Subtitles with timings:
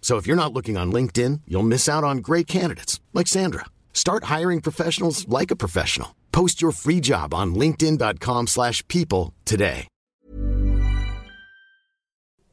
[0.00, 3.66] So if you're not looking on LinkedIn, you'll miss out on great candidates like Sandra.
[3.92, 6.16] Start hiring professionals like a professional.
[6.32, 9.86] Post your free job on linkedin.com/people today.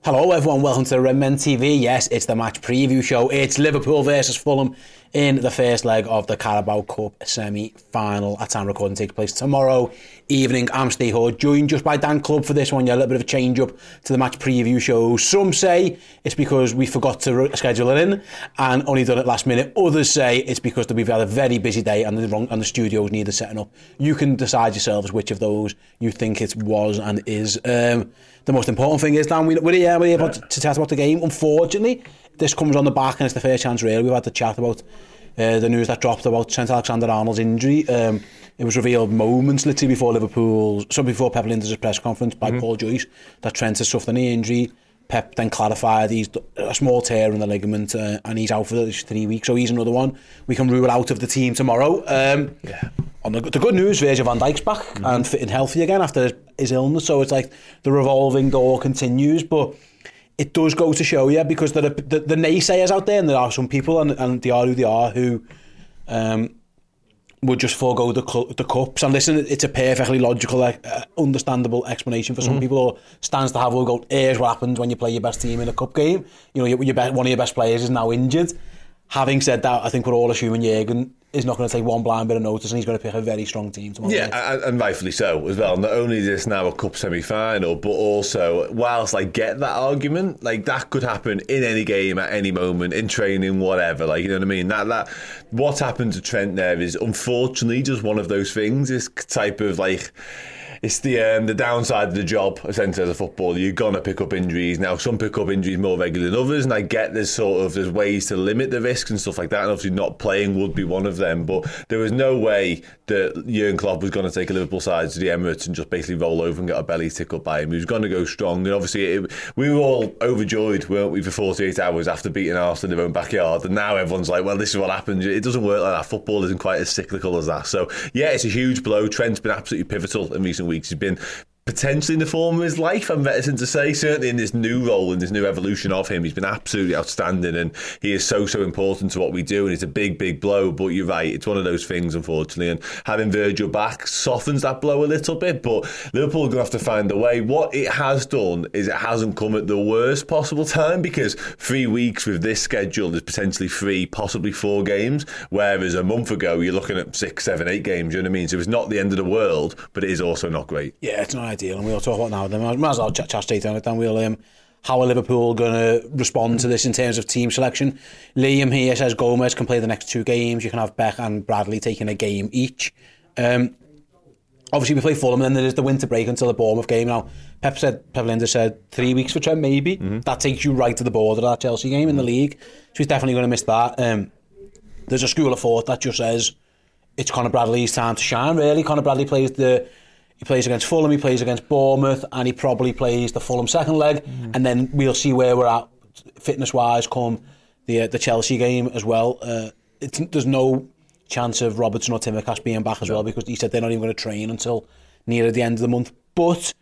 [0.06, 0.62] Hello, everyone.
[0.62, 1.82] Welcome to Red Men TV.
[1.82, 3.30] Yes, it's the match preview show.
[3.30, 4.76] It's Liverpool versus Fulham
[5.16, 8.38] in the first leg of the Carabao Cup semi-final.
[8.42, 9.90] At time recording takes place tomorrow
[10.28, 10.68] evening.
[10.74, 12.86] I'm Steve Hood, joined just by Dan Club for this one.
[12.86, 13.72] Yeah, a little bit of a change up
[14.04, 15.16] to the match preview show.
[15.16, 18.22] Some say it's because we forgot to schedule it in
[18.58, 19.72] and only done it last minute.
[19.78, 22.66] Others say it's because we've had a very busy day and the wrong and the
[22.66, 23.74] studios need the setting up.
[23.98, 27.56] You can decide yourselves which of those you think it was and is.
[27.64, 28.12] Um,
[28.44, 30.90] the most important thing is, Dan, we, we're here, we're able to, to chat about
[30.90, 31.24] the game.
[31.24, 32.04] Unfortunately,
[32.38, 34.04] this comes on the back and it's the first chance really.
[34.04, 34.82] We've had a chat about
[35.38, 37.88] uh, the news that dropped about Trent Alexander-Arnold's injury.
[37.90, 38.22] Um,
[38.58, 42.56] it was revealed moments literally before Liverpool, so before Pep Linders' press conference by mm
[42.56, 42.62] -hmm.
[42.62, 43.06] Paul Joyce,
[43.42, 44.72] that Trent has suffered a knee injury.
[45.08, 48.76] Pep then clarified he's a small tear in the ligament uh, and he's out for
[48.76, 51.98] the three weeks, so he's another one we can rule out of the team tomorrow.
[52.08, 52.90] Um, yeah.
[53.22, 55.06] On the, the good news, Virgil van Dijk's back mm -hmm.
[55.06, 57.50] and fit and healthy again after his illness, so it's like
[57.82, 59.76] the revolving door continues, but
[60.38, 63.20] it does go to show you yeah, because there are the, the naysayers out there
[63.20, 65.44] and there are some people and, and they are who they are who
[66.08, 66.56] um,
[67.42, 68.22] would just forego the,
[68.58, 69.04] the cups.
[69.04, 70.74] And listen it's a perfectly logical uh,
[71.18, 72.62] understandable explanation for some mm.
[72.62, 75.42] people or stands to have will go here's what happens when you play your best
[75.42, 76.26] team in a cup game.
[76.54, 78.52] You know your, your best, one of your best players is now injured.
[79.08, 82.02] Having said that, I think we're all assuming Jurgen is not going to take one
[82.02, 84.14] blind bit of notice and he's going to pick a very strong team tomorrow.
[84.14, 85.76] Yeah, and, and rightfully so as well.
[85.76, 90.44] Not only is this now a cup semi-final, but also whilst I get that argument,
[90.44, 94.06] like that could happen in any game at any moment in training, whatever.
[94.06, 94.70] Like you know what I mean?
[94.70, 95.10] That that
[95.52, 98.90] what's happened to Trent there is unfortunately just one of those things.
[98.90, 100.12] This type of like
[100.82, 103.58] it's the um, the downside of the job essentially as a footballer.
[103.58, 104.80] You're gonna pick up injuries.
[104.80, 107.74] Now some pick up injuries more regularly than others, and I get there's sort of
[107.74, 109.62] there's ways to limit the risks and stuff like that.
[109.62, 111.46] And obviously not playing would be one of them.
[111.46, 115.10] But there was no way that Jurgen Klopp was going to take a Liverpool side
[115.12, 117.70] to the Emirates and just basically roll over and get a belly tickled by him.
[117.70, 121.22] He was going to go strong, and obviously it, we were all overjoyed, weren't we,
[121.22, 123.66] for 48 hours after beating Arsenal in their own backyard.
[123.66, 125.26] And now everyone's like, well, this is what happens.
[125.26, 126.06] It doesn't work like that.
[126.10, 127.68] Football isn't quite as cyclical as that.
[127.68, 129.08] So yeah, it's a huge blow.
[129.08, 130.75] Trent's been absolutely pivotal in recent weeks.
[130.76, 131.18] He's been
[131.66, 133.92] potentially in the form of his life, I'm reticent to say.
[133.92, 137.56] Certainly in this new role, in this new evolution of him, he's been absolutely outstanding
[137.56, 137.72] and
[138.04, 139.66] he is so, so important to what we do.
[139.66, 140.72] And it's a big, big blow.
[140.72, 142.70] But you're right, it's one of those things, unfortunately.
[142.70, 145.64] And having Virgil back softens that blow a little bit.
[145.64, 147.42] But Liverpool are going to have to find a way.
[147.42, 151.88] What it has done is it hasn't come at the worst possible time because three
[151.88, 155.26] weeks with this schedule is potentially three, possibly four games.
[155.50, 158.14] Whereas a month ago, you're looking at six, seven, eight games.
[158.14, 158.48] You know what I mean?
[158.50, 160.94] So it's not the end of the world, but it is also not great.
[161.02, 162.48] Yeah, it's not ideal, and we'll talk about now.
[162.48, 163.84] Then might as well chat, chat straight on it.
[163.84, 164.38] Then we'll um,
[164.86, 167.98] how are Liverpool going to respond to this in terms of team selection?
[168.36, 170.64] Liam here says Gomez can play the next two games.
[170.64, 172.94] You can have Beck and Bradley taking a game each.
[173.36, 173.76] Um,
[174.72, 177.08] obviously, we play Fulham, and then there is the winter break until the Bournemouth game.
[177.08, 177.30] Now,
[177.62, 179.98] Pep said, Pep said three weeks for Trent, maybe.
[179.98, 180.20] Mm-hmm.
[180.20, 182.60] That takes you right to the border of that Chelsea game in the league.
[182.60, 184.00] So he's definitely going to miss that.
[184.00, 184.32] Um,
[185.08, 186.52] there's a school of thought that just says
[187.18, 188.84] it's Conor Bradley's time to shine, really.
[188.84, 189.88] Conor Bradley plays the
[190.46, 193.96] he plays against Fulham, he plays against Bournemouth, and he probably plays the Fulham second
[193.96, 194.24] leg.
[194.24, 194.56] Mm.
[194.56, 195.88] And then we'll see where we're at
[196.40, 197.42] fitness wise come
[197.88, 199.40] the uh, the Chelsea game as well.
[199.42, 199.70] Uh,
[200.00, 200.88] there's no
[201.30, 204.02] chance of Robertson or Tsimikas being back as well because he said they're not even
[204.02, 204.86] going to train until
[205.26, 206.12] near the end of the month.
[206.36, 206.74] But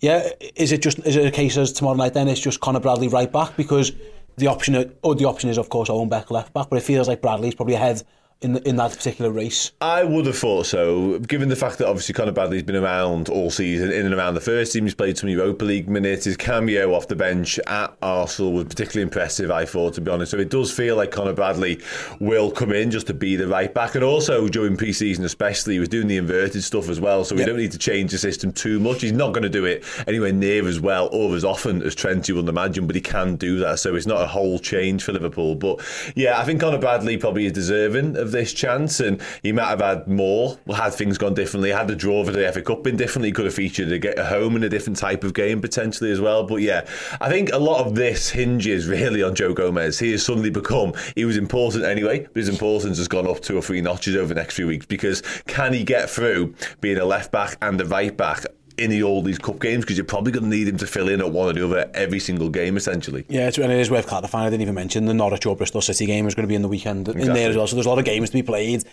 [0.00, 2.80] yeah, is it just is it a case as tomorrow night then it's just Conor
[2.80, 3.92] Bradley right back because
[4.38, 7.08] the option or the option is of course Owen Beck left back, but it feels
[7.08, 8.02] like Bradley's probably ahead
[8.42, 9.72] in the, in that particular race.
[9.80, 13.50] I would have thought so, given the fact that obviously Conor Bradley's been around all
[13.50, 14.84] season, in and around the first team.
[14.84, 16.24] He's played some Europa League minutes.
[16.24, 20.32] His cameo off the bench at Arsenal was particularly impressive, I thought, to be honest.
[20.32, 21.80] So it does feel like Conor Bradley
[22.20, 23.94] will come in just to be the right back.
[23.94, 27.24] And also during pre season, especially, he was doing the inverted stuff as well.
[27.24, 27.48] So we yep.
[27.48, 29.02] don't need to change the system too much.
[29.02, 32.28] He's not going to do it anywhere near as well or as often as Trent,
[32.28, 33.78] you would imagine, but he can do that.
[33.78, 35.54] So it's not a whole change for Liverpool.
[35.54, 35.80] But
[36.14, 39.80] yeah, I think Conor Bradley probably is deserving of this chance, and he might have
[39.80, 41.70] had more had things gone differently.
[41.70, 44.18] Had the draw for the FA Cup been differently, he could have featured a, get
[44.18, 46.44] a home in a different type of game potentially as well.
[46.44, 46.86] But yeah,
[47.20, 49.98] I think a lot of this hinges really on Joe Gomez.
[49.98, 53.56] He has suddenly become he was important anyway, but his importance has gone up two
[53.56, 57.04] or three notches over the next few weeks because can he get through being a
[57.04, 58.44] left back and a right back?
[58.78, 61.20] In all these cup games because you're probably going to need him to fill in
[61.20, 63.24] at one or the other every single game essentially.
[63.28, 64.46] Yeah, it's, and it is worth clarifying.
[64.46, 66.62] I didn't even mention the Norwich or Bristol City game is going to be in
[66.62, 67.28] the weekend exactly.
[67.28, 67.66] in there as well.
[67.66, 68.84] So there's a lot of games to be played.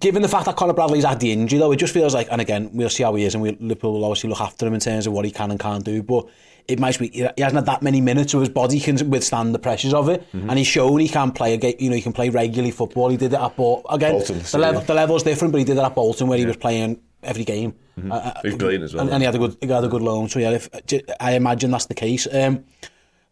[0.00, 2.40] Given the fact that Conor Bradley's had the injury though, it just feels like, and
[2.40, 4.80] again, we'll see how he is, and we, Liverpool will obviously look after him in
[4.80, 6.02] terms of what he can and can't do.
[6.02, 6.26] But
[6.66, 9.58] it might be he hasn't had that many minutes, so his body can withstand the
[9.58, 10.48] pressures of it, mm-hmm.
[10.48, 11.54] and he's shown he can play.
[11.78, 13.08] You know, he can play regularly football.
[13.08, 14.12] He did it at Bolton again.
[14.12, 14.86] Bolton, the level, yeah.
[14.86, 16.44] the level's different, but he did it at Bolton where yeah.
[16.44, 17.74] he was playing every game.
[17.94, 18.42] Mm -hmm.
[18.42, 19.02] Big brain as well.
[19.02, 20.68] And, and he had a good, he had a good loan, so yeah, if,
[21.20, 22.46] I imagine that's the case.
[22.46, 22.64] Um,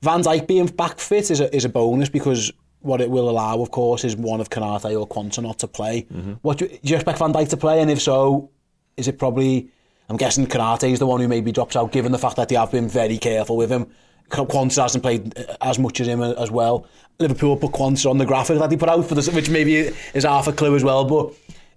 [0.00, 3.60] Van Dijk being back fit is a, is a bonus because what it will allow,
[3.60, 6.06] of course, is one of Canate or Quansah not to play.
[6.08, 6.36] Mm -hmm.
[6.40, 7.80] What do, do you expect Van Dijk to play?
[7.80, 8.48] And if so,
[8.94, 9.68] is it probably...
[10.08, 12.58] I'm guessing Canate is the one who maybe drops out, given the fact that they
[12.58, 13.86] have been very careful with him.
[14.28, 16.86] Quansah hasn't played uh, as much as him uh, as well.
[17.18, 20.24] Liverpool put Quansah on the graphic that he put out for this, which maybe is
[20.24, 21.32] half a clue as well, but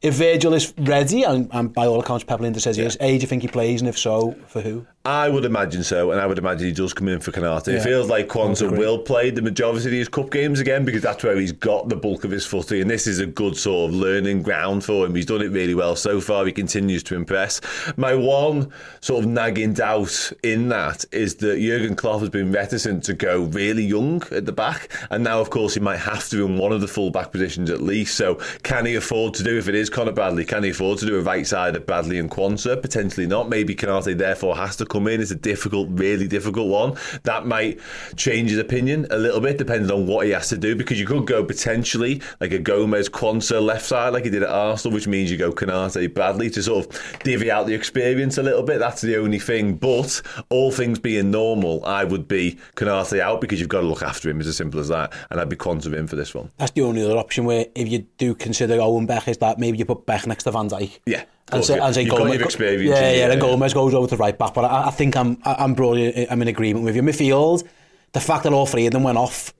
[0.05, 2.83] if Virgil is ready, and, and by all accounts Pablo Inter says yeah.
[2.83, 4.85] he is, A, do you think he plays, and if so, for who?
[5.05, 7.67] I would imagine so, and I would imagine he does come in for Konate.
[7.67, 7.75] Yeah.
[7.75, 11.23] It feels like Quansah will play the majority of his cup games again because that's
[11.23, 13.95] where he's got the bulk of his footy, and this is a good sort of
[13.95, 15.13] learning ground for him.
[15.13, 16.43] He's done it really well so far.
[16.47, 17.61] He continues to impress.
[17.97, 23.03] My one sort of nagging doubt in that is that Jurgen Klopp has been reticent
[23.03, 26.43] to go really young at the back, and now, of course, he might have to
[26.45, 28.15] in one of the full back positions at least.
[28.15, 30.45] So, can he afford to do if it is Conor Bradley?
[30.45, 32.81] Can he afford to do a right side of Bradley and Quansah?
[32.81, 33.49] Potentially not.
[33.49, 36.95] Maybe Konate therefore has to come in is a difficult, really difficult one.
[37.23, 37.79] That might
[38.15, 41.05] change his opinion a little bit, depending on what he has to do, because you
[41.05, 45.07] could go potentially like a Gomez Quansah left side, like he did at Arsenal, which
[45.07, 48.79] means you go Konate Bradley to sort of divvy out the experience a little bit.
[48.79, 49.75] That's the only thing.
[49.75, 54.01] But all things being normal, I would be Konate out because you've got to look
[54.01, 54.39] after him.
[54.39, 55.11] It's as simple as that.
[55.29, 56.51] And I'd be Quansah in for this one.
[56.57, 59.77] That's the only other option where if you do consider Owen Beck, is that maybe
[59.77, 60.99] you put Beck next to Van Dijk.
[61.05, 61.25] Yeah.
[61.51, 62.83] And and say Gomez, experience.
[62.83, 64.53] Yeah, yeah, yeah, and Gomez goes over to right back.
[64.53, 67.03] But I, I think I'm I'm broadly I'm in agreement with you.
[67.03, 67.67] Midfield,
[68.13, 69.53] the fact that all three of them went off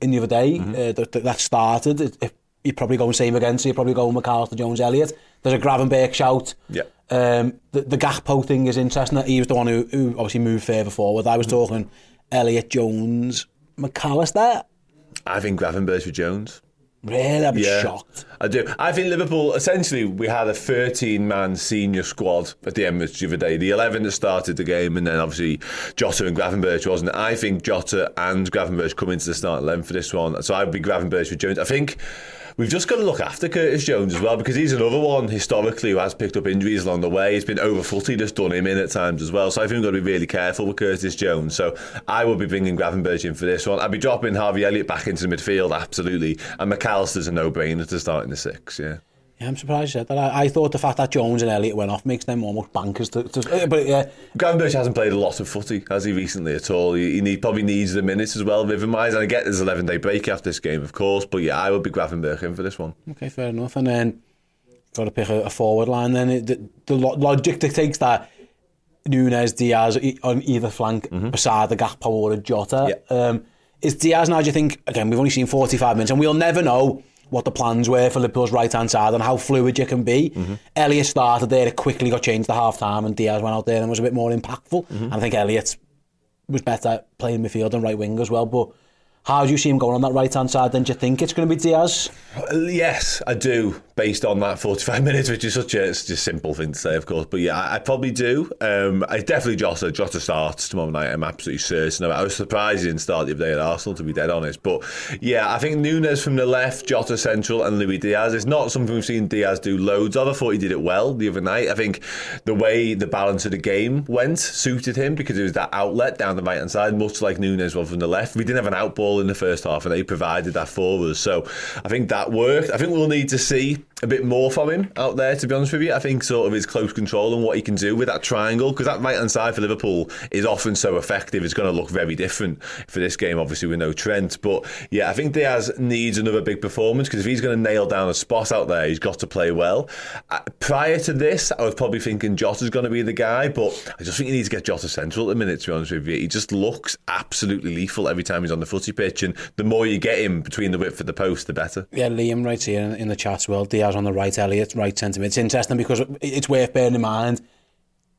[0.00, 0.70] in the other day, mm-hmm.
[0.70, 2.34] uh, that, that started, it, it,
[2.64, 5.12] you're probably going same again, so you're probably going McAllister, Jones, Elliott.
[5.42, 6.54] There's a Gravenberch shout.
[6.68, 6.82] Yeah.
[7.10, 9.22] Um, the, the Gakpo thing is interesting.
[9.24, 11.26] He was the one who, who obviously moved further forward.
[11.26, 11.56] I was mm-hmm.
[11.56, 11.90] talking
[12.32, 13.46] Elliott Jones,
[13.76, 14.64] McAllister.
[15.26, 16.62] I think Gravenberch for Jones.
[17.02, 18.26] Really, I'd be yeah, shocked.
[18.42, 18.66] I do.
[18.78, 23.18] I think Liverpool, essentially, we had a 13 man senior squad at the end of
[23.18, 23.56] the other day.
[23.56, 25.60] The 11 that started the game, and then obviously
[25.96, 27.16] Jota and Gravenberch, wasn't it?
[27.16, 30.42] I think Jota and Gravenberch come into the start 11 for this one.
[30.42, 31.58] So I'd be Gravenberch with Jones.
[31.58, 31.96] I think
[32.56, 35.90] We've just got to look after Curtis Jones as well because he's another one historically
[35.92, 37.34] who has picked up injuries along the way.
[37.34, 39.50] He's been over footy that's done him in at times as well.
[39.50, 41.54] So I think we've got to be really careful with Curtis Jones.
[41.54, 41.76] So
[42.08, 43.80] I would be bringing Gravenberch in for this one.
[43.80, 46.38] I'd be dropping Harvey Elliott back into the midfield, absolutely.
[46.58, 48.98] And McAllister's a no brainer to start in the six, yeah.
[49.40, 50.18] Yeah, I'm surprised you said that.
[50.18, 53.08] I, I, thought the fact that Jones and Elliott went off makes them almost bankers.
[53.10, 56.70] To, to, but yeah, Gravenberch hasn't played a lot of footy, has he recently at
[56.70, 56.92] all?
[56.92, 59.14] He, he need, probably needs the minutes as well, rhythm wise.
[59.14, 61.24] And I get there's 11 day break after this game, of course.
[61.24, 62.92] But yeah, I would be Gravenberch in for this one.
[63.12, 63.76] Okay, fair enough.
[63.76, 64.22] And then
[64.94, 66.12] got to pick a, a forward line.
[66.12, 68.30] Then it, the, the logic dictates that
[69.06, 71.30] Nunez, Diaz on either flank mm-hmm.
[71.30, 72.94] beside the Gakpo or a Jota.
[73.10, 73.16] Yeah.
[73.16, 73.46] Um,
[73.80, 74.40] is Diaz now?
[74.40, 75.08] Do you think again?
[75.08, 78.52] We've only seen 45 minutes, and we'll never know what the plans were for Liverpool's
[78.52, 80.32] right-hand side and how fluid you can be.
[80.34, 80.58] Mm -hmm.
[80.74, 83.88] Elliot started there, it quickly got changed to half-time and Diaz went out there and
[83.88, 84.84] was a bit more impactful.
[84.88, 85.12] Mm -hmm.
[85.12, 85.78] And I think Elliot
[86.48, 88.68] was better playing midfield and right wing as well, but
[89.24, 90.72] how do you see him going on that right hand side?
[90.72, 92.10] Then do you think it's going to be Diaz?
[92.52, 96.54] Yes, I do, based on that 45 minutes, which is such a, it's just simple
[96.54, 97.26] thing to say, of course.
[97.26, 98.50] But yeah, I, I probably do.
[98.60, 99.92] Um, I definitely Jota.
[99.92, 101.12] Jota starts tomorrow night.
[101.12, 102.10] I'm absolutely certain.
[102.10, 104.62] I was surprised he didn't start the other day at Arsenal, to be dead honest.
[104.62, 104.84] But
[105.20, 108.32] yeah, I think Nunez from the left, Jota central, and Luis Diaz.
[108.32, 110.28] It's not something we've seen Diaz do loads of.
[110.28, 111.68] I thought he did it well the other night.
[111.68, 112.00] I think
[112.46, 116.16] the way the balance of the game went suited him because it was that outlet
[116.16, 118.34] down the right hand side, much like Nunez was from the left.
[118.34, 121.04] We didn't have an outball ball in the first half, and they provided that for
[121.08, 121.18] us.
[121.18, 121.44] So
[121.84, 122.70] I think that worked.
[122.70, 125.54] I think we'll need to see a bit more from him out there, to be
[125.54, 125.92] honest with you.
[125.92, 128.70] I think sort of his close control and what he can do with that triangle,
[128.70, 131.44] because that right hand side for Liverpool is often so effective.
[131.44, 134.40] It's going to look very different for this game, obviously, with no Trent.
[134.40, 137.86] But yeah, I think Diaz needs another big performance because if he's going to nail
[137.86, 139.88] down a spot out there, he's got to play well.
[140.30, 143.94] Uh, prior to this, I was probably thinking Jota's going to be the guy, but
[143.98, 145.92] I just think you need to get Jota central at the minute, to be honest
[145.92, 146.16] with you.
[146.16, 149.86] He just looks absolutely lethal every time he's on the footy pitch, and the more
[149.86, 151.86] you get him between the width of the post, the better.
[151.92, 153.64] Yeah, Liam right here in, the chat as well.
[153.64, 155.28] Diaz on the right, Elliott right centre mid.
[155.28, 157.40] It's interesting because it's worth bearing in mind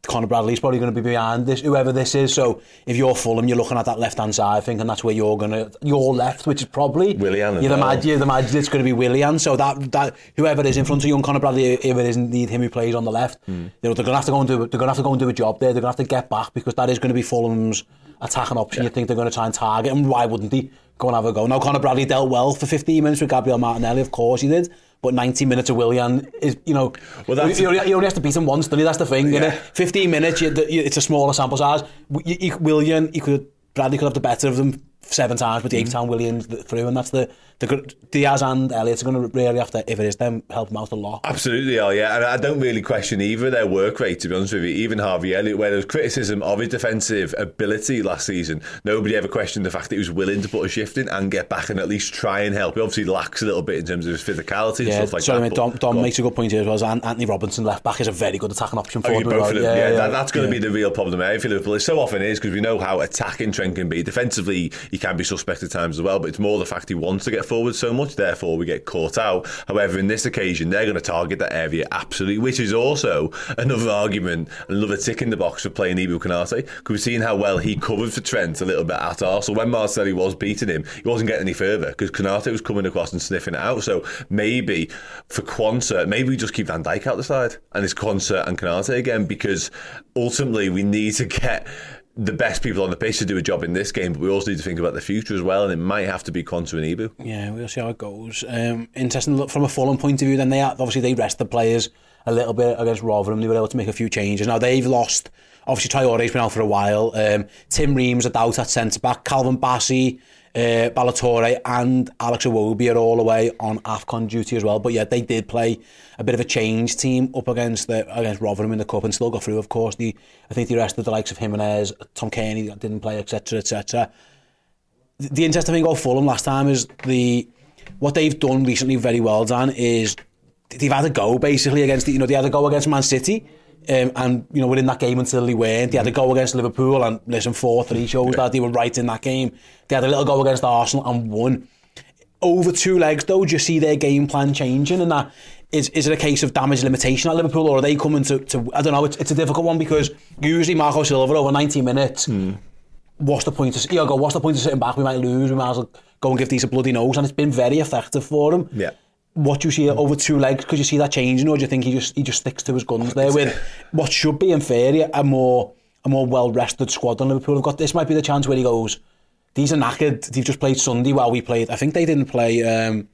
[0.07, 2.33] Conor Bradley's probably going to be behind this, whoever this is.
[2.33, 5.03] So if you're Fulham, you're looking at that left hand side, I think, and that's
[5.03, 7.61] where you're going to, you're left, which is probably Willian.
[7.61, 9.37] You'd imagine, you'd imagine it's going to be Willian.
[9.37, 12.29] So that that whoever is in front of you young Conor Bradley, if it isn't
[12.29, 13.65] need him who plays on the left, mm.
[13.65, 15.03] you know, they're going to have to go and do they're going to have to
[15.03, 15.73] go and do a job there.
[15.73, 17.83] They're going to have to get back because that is going to be Fulham's
[18.21, 18.83] attacking option.
[18.83, 18.89] Yeah.
[18.89, 20.07] You think they're going to try and target him?
[20.07, 21.45] Why wouldn't he go and have a go?
[21.47, 24.69] Now Conor Bradley dealt well for 15 minutes with Gabriel Martinelli, of course he did.
[25.01, 26.93] But 90 minutes of Willian is, you know,
[27.27, 28.75] well, that's you, you only have to beat him once, do?
[28.77, 29.49] That's the thing, yeah.
[29.49, 31.81] 15 minutes, you, it's a smaller sample size.
[32.09, 34.79] Willian, you could, Bradley could have the better of them
[35.11, 36.07] seven times, with the eighth mm.
[36.07, 39.91] Willian's through, and that's the, the Diaz and Elliott are going to really have to,
[39.91, 41.21] if it is them, help them out a lot.
[41.23, 42.15] Absolutely, are, yeah.
[42.15, 44.69] And I don't really question either their work rate, to be honest with you.
[44.69, 49.27] Even Harvey Elliott, where there was criticism of his defensive ability last season, nobody ever
[49.27, 51.69] questioned the fact that he was willing to put a shift in and get back
[51.69, 52.75] and at least try and help.
[52.75, 55.23] He obviously lacks a little bit in terms of his physicality yeah, and stuff like
[55.23, 55.55] sorry, that.
[55.55, 56.91] Dom, Dom makes a good point here as well.
[56.91, 59.63] Antonee Robinson left back is a very good attacking option for oh, both of them.
[59.63, 61.75] Yeah, yeah, yeah, that, that's going to be the real problem there for Liverpool.
[61.75, 64.01] It so often is because we know how attacking Trent can be.
[64.03, 67.25] Defensively, he can be suspected times as well, but it's more the fact he wants
[67.25, 69.47] to get forward so much, therefore we get caught out.
[69.67, 73.89] However, in this occasion, they're going to target that area absolutely, which is also another
[73.89, 77.57] argument, another tick in the box for playing Ibou Konate, because we've seen how well
[77.57, 79.57] he covered for Trent a little bit at Arsenal.
[79.57, 83.11] When Martinelli was beating him, he wasn't getting any further because Konate was coming across
[83.11, 83.83] and sniffing it out.
[83.83, 84.89] So maybe
[85.29, 88.57] for Quansah, maybe we just keep Van Dijk out the side and it's Quansah and
[88.57, 89.71] Konate again because
[90.15, 91.67] ultimately we need to get
[92.17, 94.29] the best people on the pitch to do a job in this game, but we
[94.29, 96.43] also need to think about the future as well, and it might have to be
[96.43, 97.11] Quansah and Ibou.
[97.19, 98.43] Yeah, we'll see how it goes.
[98.47, 100.37] Um, interesting look from a Fulham point of view.
[100.37, 101.89] Then they obviously they rest the players
[102.25, 103.41] a little bit against Rotherham.
[103.41, 104.47] They were able to make a few changes.
[104.47, 105.29] Now they've lost.
[105.67, 107.11] Obviously, Traore's been out for a while.
[107.15, 109.23] Um, Tim Ream's a doubt at centre back.
[109.23, 110.19] Calvin Bassey
[110.53, 114.79] uh, Ballatore and Alex Iwobi are all away on AFCON duty as well.
[114.79, 115.79] But yeah, they did play
[116.19, 119.13] a bit of a change team up against the, against Rotherham in the Cup and
[119.13, 119.95] still got through, of course.
[119.95, 120.15] The,
[120.49, 124.11] I think the rest of the likes of Jimenez, Tom Kearney didn't play, etc, etc.
[125.19, 127.47] The, the interesting thing about Fulham last time is the
[127.99, 130.15] what they've done recently very well, Dan, is
[130.69, 133.45] they've had a go, basically, against, you know, they had a go against Man City,
[133.89, 135.91] um, and you know we're in that game until they weren't.
[135.91, 138.43] They had a go against Liverpool and listen four three shows yeah.
[138.43, 139.51] that they were right in that game.
[139.87, 141.67] They had a little go against Arsenal and won.
[142.41, 145.31] Over two legs though, do you see their game plan changing and that
[145.71, 148.39] is is it a case of damage limitation at Liverpool or are they coming to,
[148.39, 150.11] to I don't know it's, it's a difficult one because
[150.41, 152.57] usually Marco Silva over 90 minutes mm.
[153.17, 155.17] what's the point of you know, go what's the point of sitting back we might
[155.17, 157.51] lose we might as well go and give these a bloody nose and it's been
[157.51, 158.91] very effective for them yeah
[159.33, 161.83] what you see over two legs because you see that changing or do you think
[161.83, 163.55] he just he just sticks to his guns there with
[163.91, 165.73] what should be in theory a more
[166.03, 167.77] a more well-rested squad than Liverpool have got.
[167.77, 168.99] This might be the chance where he goes
[169.53, 170.25] these are knackered.
[170.27, 171.69] They've just played Sunday while we played.
[171.69, 173.07] I think they didn't play um,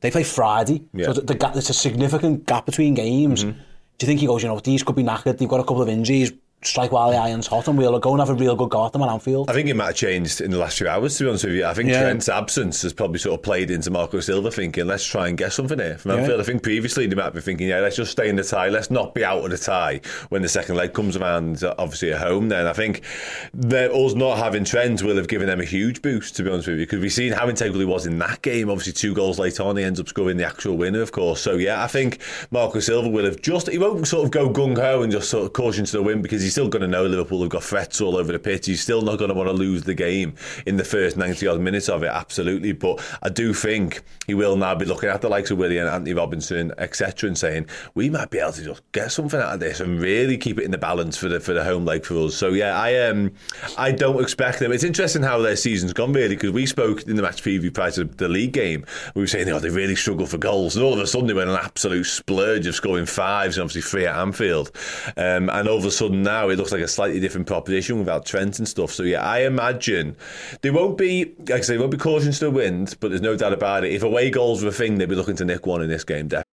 [0.00, 0.82] they play Friday.
[0.92, 1.06] Yeah.
[1.06, 3.44] so the, the gap, there's a significant gap between games.
[3.44, 3.56] Mm -hmm.
[3.98, 5.36] do you think he goes you know these could be knackered.
[5.36, 6.32] They've got a couple of injuries.
[6.66, 8.92] Strike while the iron's hot and we'll go and have a real good go at
[8.92, 9.50] them at Anfield.
[9.50, 11.54] I think it might have changed in the last few hours, to be honest with
[11.54, 11.64] you.
[11.64, 12.02] I think yeah.
[12.02, 15.52] Trent's absence has probably sort of played into Marco Silva thinking, let's try and get
[15.52, 16.38] something here from Anfield.
[16.38, 16.42] Yeah.
[16.42, 18.68] I think previously they might be thinking, yeah, let's just stay in the tie.
[18.68, 22.20] Let's not be out of the tie when the second leg comes around, obviously at
[22.20, 22.66] home then.
[22.66, 23.02] I think
[23.54, 26.68] that us not having Trent will have given them a huge boost, to be honest
[26.68, 28.70] with you, because we've seen how integral he was in that game.
[28.70, 31.40] Obviously, two goals later on, he ends up scoring the actual winner, of course.
[31.40, 34.76] So, yeah, I think Marco Silva will have just, he won't sort of go gung
[34.76, 37.04] ho and just sort of caution to the win because he's still going to know
[37.04, 38.66] Liverpool have got threats all over the pitch.
[38.66, 41.60] He's still not going to want to lose the game in the first 90 odd
[41.60, 42.70] minutes of it, absolutely.
[42.70, 46.12] But I do think he will now be looking at the likes of Willian, Antonee
[46.12, 49.80] Robinson, etc., and saying we might be able to just get something out of this
[49.80, 52.36] and really keep it in the balance for the for the home leg for us.
[52.36, 53.32] So yeah, I um
[53.76, 54.70] I don't expect them.
[54.70, 57.90] It's interesting how their season's gone really because we spoke in the match preview prior
[57.92, 58.86] to the league game.
[59.16, 61.34] We were saying, oh, they really struggle for goals, and all of a sudden they
[61.34, 64.70] went an absolute splurge of scoring fives and obviously three at Anfield.
[65.16, 68.26] Um, and all of a sudden now it looks like a slightly different proposition without
[68.26, 68.92] Trent and stuff.
[68.92, 70.16] So yeah, I imagine
[70.62, 73.36] they won't be, like I say, won't be cautions to the wind, but there's no
[73.36, 73.92] doubt about it.
[73.92, 76.28] If away goals were a thing, they'd be looking to nick one in this game,
[76.28, 76.53] definitely.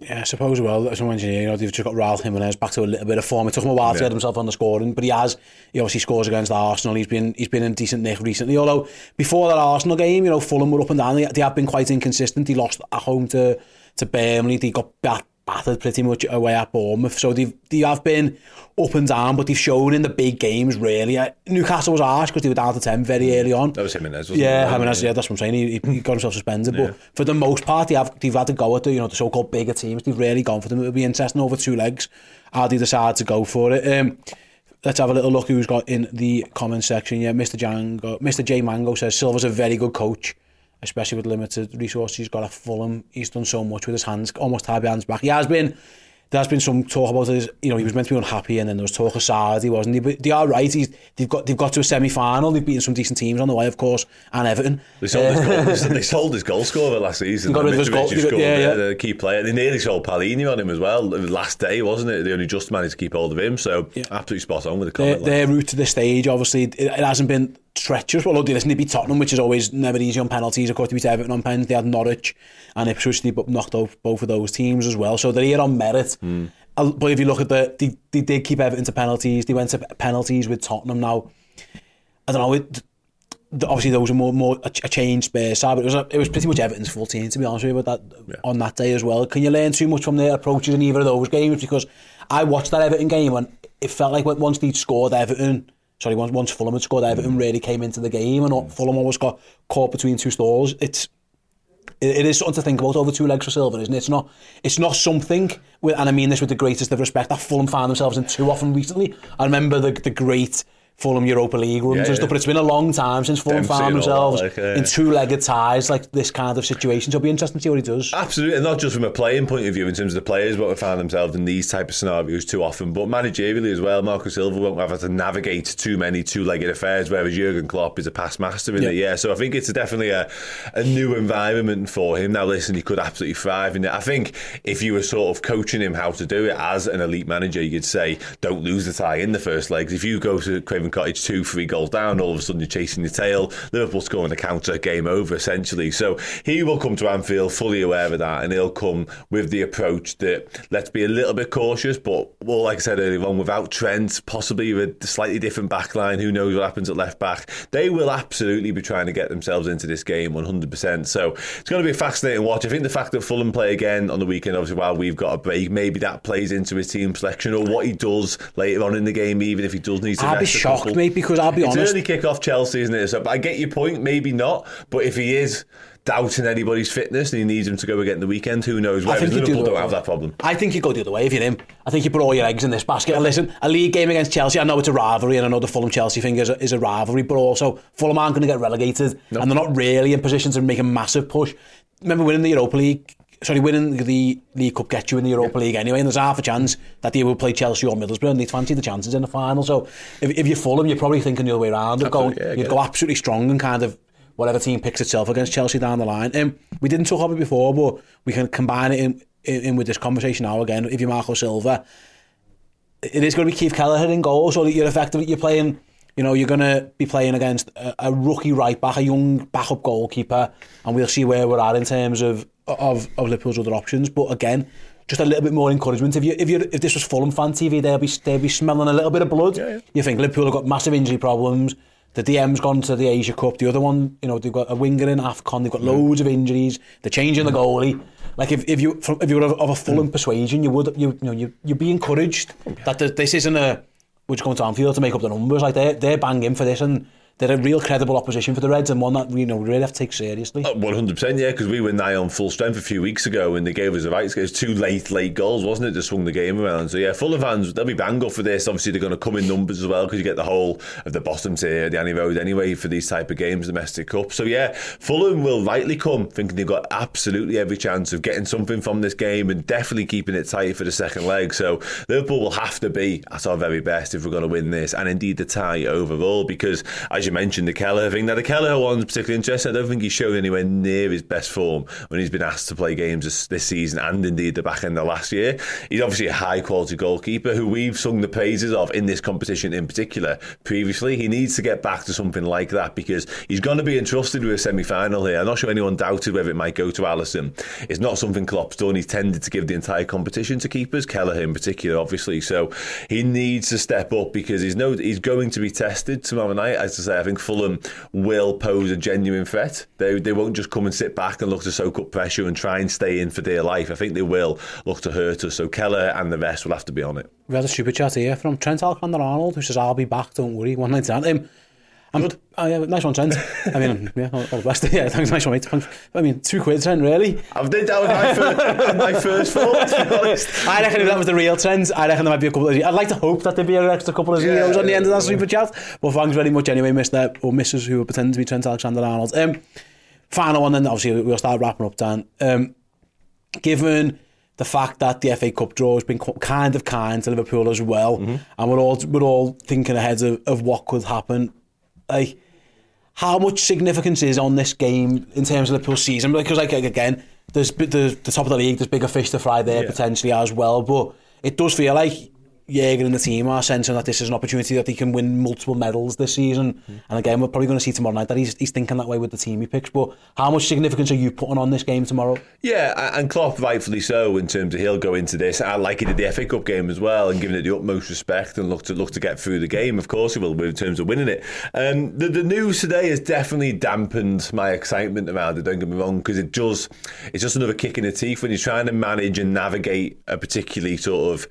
[0.00, 2.72] Yeah, I suppose well, as an engineer, you know, they've just got Raul Jimenez back
[2.72, 3.48] to a little bit of form.
[3.48, 5.36] It took him a while to get himself on the scoring, but he has.
[5.72, 6.94] He obviously scores against Arsenal.
[6.94, 8.56] He's been he's been in decent nick recently.
[8.56, 11.16] Although before that Arsenal game, you know, Fulham were up and down.
[11.16, 12.48] They, they have been quite inconsistent.
[12.48, 13.58] He lost at home to
[13.96, 14.56] to Burnley.
[14.56, 17.18] They got bat, battered pretty much away at Bournemouth.
[17.18, 18.38] So they they have been
[18.76, 21.16] up and down, but they've shown in the big games really.
[21.16, 23.72] Uh, Newcastle was harsh because they were down to 10 very early on.
[23.72, 24.64] That was Jimenez, wasn't yeah, it?
[24.64, 25.54] Yeah, Jimenez, yeah, that's what I'm saying.
[25.54, 26.74] He, he got himself suspended.
[26.74, 26.86] Yeah.
[26.88, 29.06] But for the most part, they have, they've had to go at the, you know,
[29.06, 30.02] the so-called bigger teams.
[30.02, 30.80] They've really gone for them.
[30.80, 32.08] It'll be interesting over two legs
[32.52, 33.86] how they decide to go for it.
[33.86, 34.18] Um,
[34.84, 37.20] let's have a little look who's got in the comment section.
[37.20, 37.56] Yeah, Mr.
[37.56, 38.44] Django, Mr.
[38.44, 40.34] J Mango says Silva's a very good coach
[40.84, 43.04] especially with limited resources, he's got a full him.
[43.10, 45.22] He's done so much with his hands, almost tied behind his back.
[45.22, 45.76] He has been,
[46.30, 48.68] There's been some talk about his, you know, he was meant to be unhappy and
[48.68, 50.00] then there was talk of Sardi, wasn't he?
[50.00, 52.94] But they are right, he's, they've, got, they've got to a semi-final, they've beaten some
[52.94, 54.80] decent teams on the way, of course, and Everton.
[55.00, 57.52] They sold, uh, his, goal, they sold his goal scorer last season.
[57.52, 58.74] Got rid of his goal, got, yeah, yeah.
[58.74, 59.44] The key player.
[59.44, 62.24] They nearly sold Palini on him as well, last day, wasn't it?
[62.24, 64.04] They only just managed to keep hold of him, so yeah.
[64.10, 65.24] absolutely spot on with the comment.
[65.24, 68.24] Their, their route to this stage, obviously, it, it hasn't been treacherous.
[68.24, 70.70] Well, they listen, they beat Tottenham, which is always never easy on penalties.
[70.70, 71.66] Of course, they beat Everton on pens.
[71.66, 72.34] They had Norwich
[72.76, 73.22] and Ipswich.
[73.22, 75.18] They knocked out both of those teams as well.
[75.18, 76.16] So they're here on merit.
[76.22, 76.50] Mm.
[76.76, 79.44] But if you look at the, they, they did keep Everton to penalties.
[79.44, 81.30] They went to penalties with Tottenham now.
[82.26, 82.82] I don't know, it,
[83.52, 86.06] the, obviously those are more, more a, a change Spurs side, but it was, a,
[86.10, 88.34] it was pretty much Everton's full team, eh, to be honest with you, that, yeah.
[88.42, 89.26] on that day as well.
[89.26, 91.60] Can you learn too much from their approaches in either of those games?
[91.60, 91.86] Because
[92.30, 93.46] I watched that Everton game and
[93.80, 97.38] it felt like once they'd scored Everton, sorry, once, once Fulham had scored, Everton hmm.
[97.38, 98.72] really came into the game, and mm.
[98.72, 100.74] Fulham always got caught between two stalls.
[100.80, 101.08] It's
[102.00, 103.96] it, it is something to think about over two legs for Silver, isn't it?
[103.96, 104.28] It's not,
[104.62, 107.66] it's not something, with, and I mean this with the greatest of respect, that Fulham
[107.66, 109.14] found themselves in too often recently.
[109.38, 110.64] I remember the, the great
[110.96, 112.14] Fulham Europa League runs Yeah, and yeah.
[112.14, 115.90] stuff, but it's been a long time since Fulham found themselves like, in two-legged ties
[115.90, 117.10] like this kind of situation.
[117.12, 118.12] So it'll be interesting to see what he does.
[118.14, 120.56] Absolutely, and not just from a playing point of view in terms of the players
[120.56, 124.02] won't find themselves in these type of scenarios too often, but managerially as well.
[124.02, 128.10] Marco Silva won't have to navigate too many two-legged affairs, whereas Jurgen Klopp is a
[128.12, 128.88] past master in Yeah.
[128.90, 128.94] it.
[128.94, 130.30] Yeah, so I think it's definitely a,
[130.74, 132.32] a new environment for him.
[132.32, 133.90] Now, listen, he could absolutely thrive in it.
[133.92, 137.00] I think if you were sort of coaching him how to do it as an
[137.00, 139.92] elite manager, you'd say, don't lose the tie in the first legs.
[139.92, 142.66] If you go to Craven Cottage two, three goals down, all of a sudden you're
[142.66, 143.50] chasing your tail.
[143.72, 145.90] Liverpool scoring a counter, game over essentially.
[145.90, 149.62] So he will come to Anfield fully aware of that, and he'll come with the
[149.62, 153.38] approach that let's be a little bit cautious, but well, like I said earlier on,
[153.38, 157.18] without Trent, possibly with a slightly different back line, who knows what happens at left
[157.18, 157.48] back.
[157.70, 161.06] They will absolutely be trying to get themselves into this game 100%.
[161.06, 162.66] So it's going to be a fascinating watch.
[162.66, 165.32] I think the fact that Fulham play again on the weekend, obviously, while we've got
[165.32, 168.94] a break, maybe that plays into his team selection or what he does later on
[168.94, 170.26] in the game, even if he does need to.
[170.26, 171.92] I'd be a shocked, mate, because I'll be it's honest.
[171.92, 173.08] early kick off Chelsea, isn't it?
[173.08, 174.66] So I get your point, maybe not.
[174.90, 175.64] But if he is
[176.04, 179.04] doubting anybody's fitness and he needs him to go again the weekend, who knows?
[179.04, 180.34] I Whereas think you do Liverpool don't have that problem.
[180.40, 181.56] I think you go the other way if you're him.
[181.86, 183.14] I think you put all your eggs in this basket.
[183.14, 185.60] And listen, a league game against Chelsea, I know it's a rivalry, and I know
[185.60, 188.48] the Fulham Chelsea thing is a, is a rivalry, but also Fulham aren't going to
[188.48, 191.54] get relegated, and they're not really in position to make a massive push.
[192.02, 193.13] Remember winning the Europa League?
[193.42, 196.38] Sorry, winning the League Cup gets you in the Europa League anyway, and there's half
[196.38, 199.22] a chance that they will play Chelsea or Middlesbrough, and they fancy the chances in
[199.22, 199.62] the final.
[199.62, 199.86] So
[200.20, 202.68] if, if you're Fulham, you're probably thinking the other way around of going, yeah, you'd
[202.68, 202.86] go it.
[202.86, 203.98] absolutely strong and kind of
[204.36, 206.34] whatever team picks itself against Chelsea down the line.
[206.36, 209.76] Um, we didn't talk about it before, but we can combine it in, in, in
[209.76, 210.86] with this conversation now again.
[210.86, 211.84] If you're Marco Silva,
[213.02, 215.80] it is going to be Keith Kelleher in goal, so that you're effectively you're playing.
[216.16, 219.46] You know, you're going to be playing against a, a rookie right back, a young
[219.46, 220.52] backup goalkeeper,
[220.84, 224.10] and we'll see where we're at in terms of of, of Liverpool's other options.
[224.10, 224.66] But again,
[225.08, 226.16] just a little bit more encouragement.
[226.16, 228.88] If you if you if this was Fulham fan TV, they'll be they'll be smelling
[228.88, 229.56] a little bit of blood.
[229.56, 229.80] Yeah, yeah.
[229.92, 231.74] You think Liverpool have got massive injury problems.
[232.14, 233.58] The DM's gone to the Asia Cup.
[233.58, 235.64] The other one, you know, they've got a winger in Afcon.
[235.64, 235.90] They've got yeah.
[235.90, 236.78] loads of injuries.
[237.02, 238.00] They're changing the goalie.
[238.36, 240.12] Like if, if you if you were of a Fulham mm.
[240.12, 243.82] persuasion, you would you, you know you you'd be encouraged that this isn't a
[244.28, 245.62] we're just going to Anfield to make up the numbers.
[245.62, 247.06] Like they're they're banging for this and
[247.38, 249.80] they're a real credible opposition for the Reds and one that you know we really
[249.80, 250.64] have to take seriously.
[250.64, 253.26] Uh, One hundred percent, yeah, because we were nigh on full strength a few weeks
[253.26, 254.24] ago, and they gave us a right.
[254.24, 255.94] It was two late, late goals, wasn't it?
[255.94, 256.90] That swung the game around.
[256.90, 258.68] So yeah, Fulham fans they'll be bang up for this.
[258.68, 261.12] Obviously, they're going to come in numbers as well because you get the whole of
[261.12, 264.32] the bottom tier, the Annie Road anyway for these type of games, domestic cup.
[264.32, 268.80] So yeah, Fulham will rightly come thinking they've got absolutely every chance of getting something
[268.80, 271.52] from this game and definitely keeping it tight for the second leg.
[271.52, 274.70] So Liverpool will have to be at our very best if we're going to win
[274.70, 276.44] this, and indeed the tie overall.
[276.44, 278.26] Because as you mentioned, the Kelleher thing.
[278.26, 279.70] Now the Kelleher one's particularly interesting.
[279.70, 282.76] I don't think he's shown anywhere near his best form when he's been asked to
[282.76, 285.58] play games this, this season and indeed the back end of last year.
[285.90, 289.72] He's obviously a high quality goalkeeper who we've sung the praises of in this competition
[289.72, 291.16] in particular previously.
[291.16, 294.44] He needs to get back to something like that because he's going to be entrusted
[294.44, 295.40] with a semi final here.
[295.40, 297.52] I'm not sure anyone doubted whether it might go to Alisson.
[297.88, 298.94] It's not something Klopp's done.
[298.94, 302.40] He's tended to give the entire competition to keepers, Kelleher in particular, obviously.
[302.40, 302.70] So
[303.08, 306.76] he needs to step up because he's no he's going to be tested tomorrow night.
[306.76, 307.80] As I say, I think Fulham
[308.12, 309.86] will pose a genuine threat.
[309.98, 312.56] They they won't just come and sit back and look to soak up pressure and
[312.56, 313.90] try and stay in for dear life.
[313.90, 315.54] I think they will look to hurt us.
[315.54, 317.30] So Kelleher and the rest will have to be on it.
[317.48, 320.54] We had a super chat here from Trent Alexander-Arnold who says, I'll be back, don't
[320.54, 321.48] worry, one night at him.
[322.14, 323.34] I'm, oh, yeah, nice one, Trent.
[323.74, 324.84] I mean, yeah, all, all the best.
[324.92, 325.64] Yeah, thanks, nice one, mate.
[325.64, 325.88] Thanks.
[326.14, 327.42] I mean, two quid, Trent, really.
[327.52, 330.68] I've did that was my first, my first thought, to be honest.
[330.68, 332.68] I reckon if that was the real Trent, I reckon there might be a couple
[332.68, 332.76] of...
[332.76, 335.06] I'd like to hope that there'd be an extra couple of zeros on the end
[335.06, 335.74] of that super chat.
[336.00, 337.36] But thanks very much anyway, Mr.
[337.42, 337.86] or Mrs.
[337.86, 339.36] who were pretending to be Trent Alexander-Arnold.
[339.36, 339.60] Um,
[340.30, 342.26] final one then, obviously, we'll start wrapping up, Dan.
[342.40, 342.74] Um,
[343.62, 344.18] given
[344.56, 347.82] the fact that the FA Cup draw has been kind of kind to Liverpool as
[347.82, 351.52] well, and we're all we're all thinking ahead of, of what could happen.
[352.08, 352.38] Like,
[353.14, 356.32] how much significance is on this game in terms of Liverpool's season?
[356.32, 359.62] Because, like, again, there's the, the top of the league, there's bigger fish to fry
[359.62, 359.90] there Yeah.
[359.90, 362.30] potentially as well, but it does feel like
[362.68, 365.38] Jäger and the team are sensing that this is an opportunity that they can win
[365.42, 366.82] multiple medals this season.
[367.10, 369.18] And again, we're probably going to see tomorrow night that he's, he's thinking that way
[369.18, 369.90] with the team he picks.
[369.90, 372.38] But how much significance are you putting on this game tomorrow?
[372.62, 375.60] Yeah, and Klopp rightfully so in terms of he'll go into this.
[375.60, 378.08] I like he did the FA Cup game as well and giving it the utmost
[378.08, 379.98] respect and look to look to get through the game.
[379.98, 381.44] Of course he will in terms of winning it.
[381.74, 385.62] Um, the, the news today has definitely dampened my excitement around it.
[385.62, 386.88] Don't get me wrong because it does.
[387.34, 390.38] It's just another kick in the teeth when you're trying to manage and navigate a
[390.38, 391.46] particularly sort of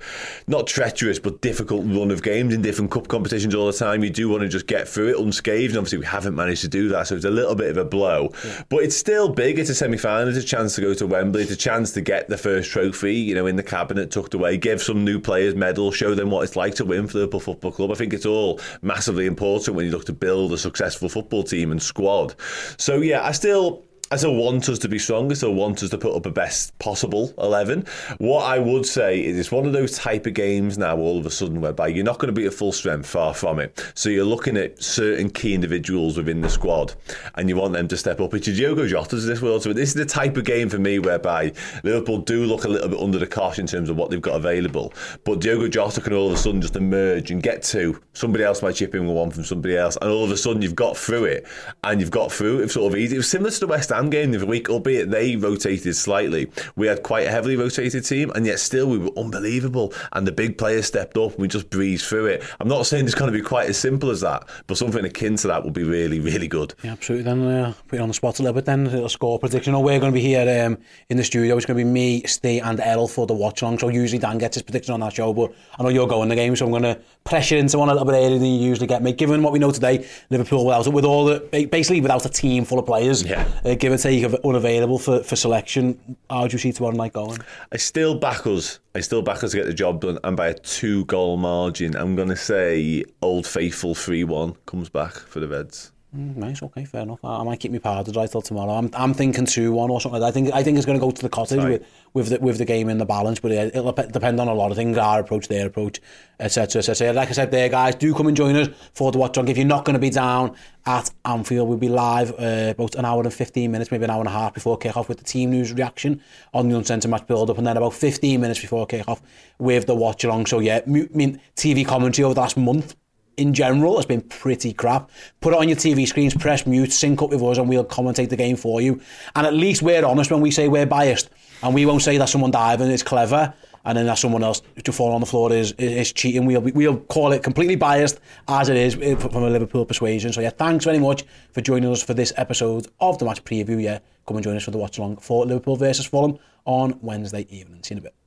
[0.48, 4.02] not treacherous but difficult run of games in different cup competitions all the time.
[4.02, 5.70] You do want to just get through it unscathed.
[5.70, 7.84] And obviously we haven't managed to do that, so it's a little bit of a
[7.84, 8.32] blow.
[8.68, 9.58] But it's still big.
[9.58, 10.28] It's a semi-final.
[10.28, 11.42] It's a chance to go to Wembley.
[11.42, 14.56] It's a chance to get the first trophy, you know, in the cabinet tucked away.
[14.56, 15.96] Give some new players medals.
[15.96, 17.90] Show them what it's like to win for the Liverpool Football Club.
[17.90, 21.70] I think it's all massively important when you look to build a successful football team
[21.70, 22.34] and squad.
[22.76, 23.84] So yeah, I still.
[24.14, 25.28] I still want us to be strong.
[25.32, 27.84] I still want us to put up a best possible 11.
[28.18, 31.26] What I would say is it's one of those type of games now, all of
[31.26, 33.84] a sudden, whereby you're not going to be at full strength, far from it.
[33.94, 36.94] So you're looking at certain key individuals within the squad
[37.34, 38.32] and you want them to step up.
[38.34, 39.64] It's your Diogo Jota's of this world.
[39.64, 42.90] So this is the type of game for me whereby Liverpool do look a little
[42.90, 44.94] bit under the cosh in terms of what they've got available.
[45.24, 48.62] But Diogo Jota can all of a sudden just emerge and get to Somebody else
[48.62, 49.98] might chip in with one from somebody else.
[50.00, 51.48] And all of a sudden you've got through it
[51.82, 53.16] and you've got through it sort of easy.
[53.16, 56.50] It was similar to the West Ham game the other week, albeit they rotated slightly.
[56.76, 59.92] We had quite a heavily rotated team, and yet still we were unbelievable.
[60.12, 62.44] And the big players stepped up, and we just breezed through it.
[62.60, 65.36] I'm not saying it's going to be quite as simple as that, but something akin
[65.36, 66.74] to that would be really, really good.
[66.82, 67.24] Yeah, absolutely.
[67.24, 68.64] Then uh, put you on the spot a little bit.
[68.64, 69.74] Then a little score prediction.
[69.74, 71.56] Oh, we're going to be here um, in the studio.
[71.56, 73.78] It's going to be me, Steve, and Errol for the watch along.
[73.78, 76.34] So usually Dan gets his prediction on that show, but I know you're going the
[76.34, 78.86] game, so I'm going to pressure into one a little bit earlier than you usually
[78.86, 79.02] get.
[79.02, 82.64] Mate, given what we know today, Liverpool without with all the basically without a team
[82.64, 83.46] full of players, Yeah.
[83.64, 86.16] uh, give or take, unavailable for, for selection.
[86.30, 87.38] How do you see tomorrow night going?
[87.70, 88.78] I still back us.
[88.94, 91.94] I still back us to get the job done, and by a two goal margin.
[91.94, 95.92] I'm going to say Old Faithful 3 1 comes back for the Reds.
[96.14, 97.24] Mm, nice, okay, fair enough.
[97.24, 98.72] I, I might keep my powder dry till tomorrow.
[98.74, 100.28] I'm, I'm thinking 2-1 or something like that.
[100.28, 101.80] I think, I think it's going to go to the cottage right.
[101.80, 104.54] with, with, the, with the game in the balance, but it, it'll depend on a
[104.54, 106.00] lot of things, our approach, their approach,
[106.38, 107.12] etc, etc.
[107.12, 109.48] Like I said there, guys, do come and join us for the watch-on.
[109.48, 110.54] If you're not going to be down
[110.86, 114.20] at Anfield, we'll be live uh, about an hour and 15 minutes, maybe an hour
[114.20, 116.22] and a half before kick-off with the team news reaction
[116.52, 119.20] on the uncentered match build-up, and then about 15 minutes before kick-off
[119.58, 120.46] with the watch-along.
[120.46, 122.94] So yeah, I mean, TV commentary over the last month,
[123.36, 125.10] in general has been pretty crap.
[125.40, 128.28] Put it on your TV screens, press mute, sync up with us, and we'll commentate
[128.28, 129.00] the game for you.
[129.34, 131.30] And at least we're honest when we say we're biased,
[131.62, 134.92] and we won't say that someone diving is clever, and then that someone else to
[134.92, 136.46] fall on the floor is is, cheating.
[136.46, 140.32] We'll we'll call it completely biased as it is eh, from a Liverpool persuasion.
[140.32, 143.82] So yeah, thanks very much for joining us for this episode of the match preview.
[143.82, 147.46] Yeah, come and join us for the watch along for Liverpool versus Fulham on Wednesday
[147.50, 147.82] evening.
[147.82, 148.23] See you in a bit.